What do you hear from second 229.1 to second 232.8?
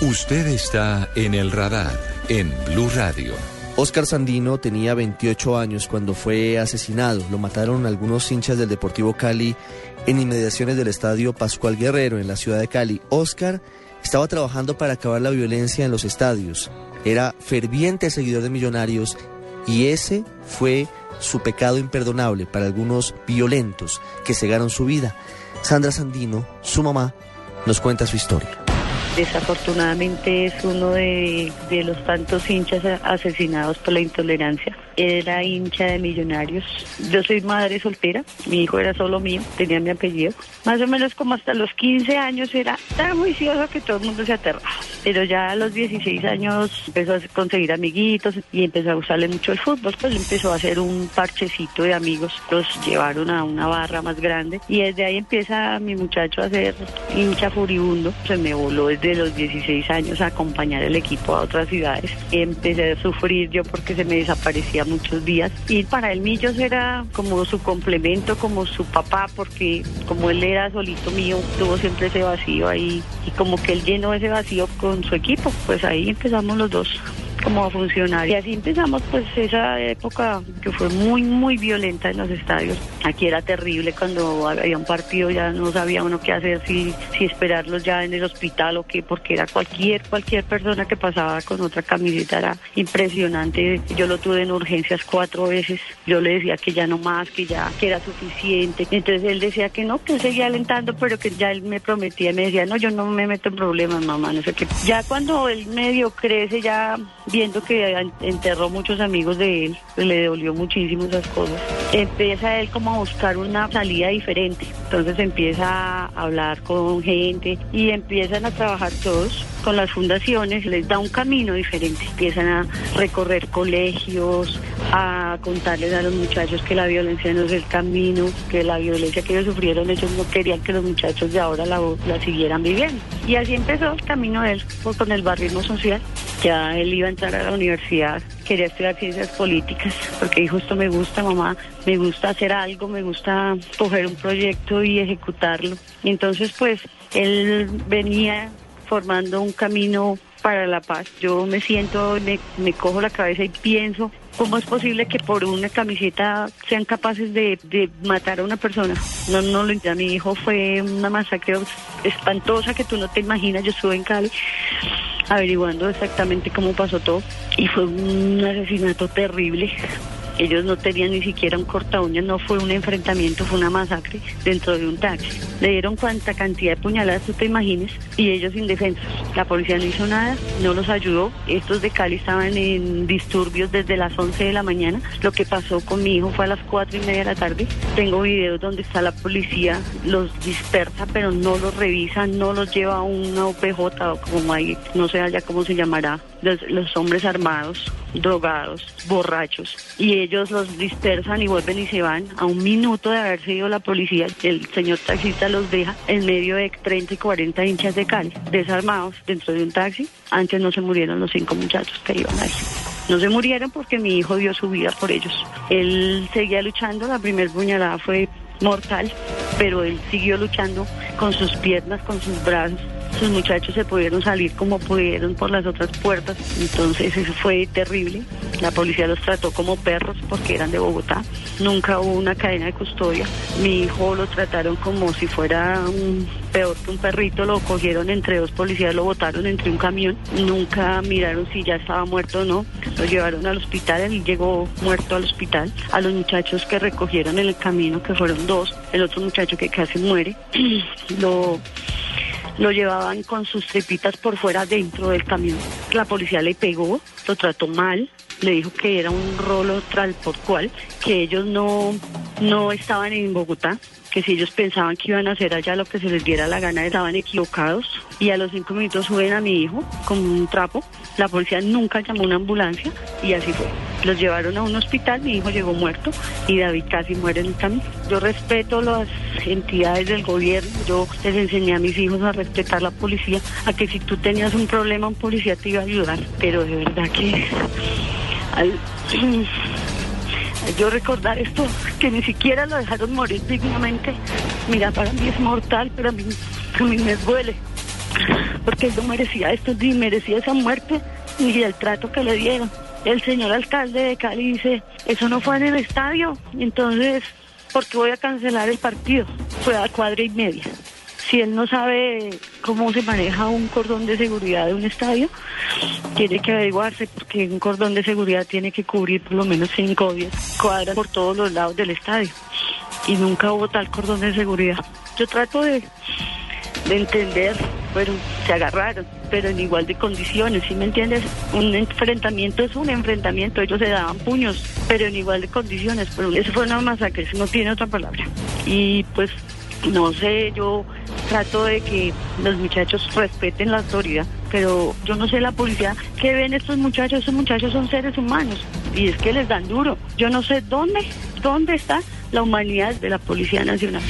trató como perros porque eran de Bogotá. Nunca hubo una cadena de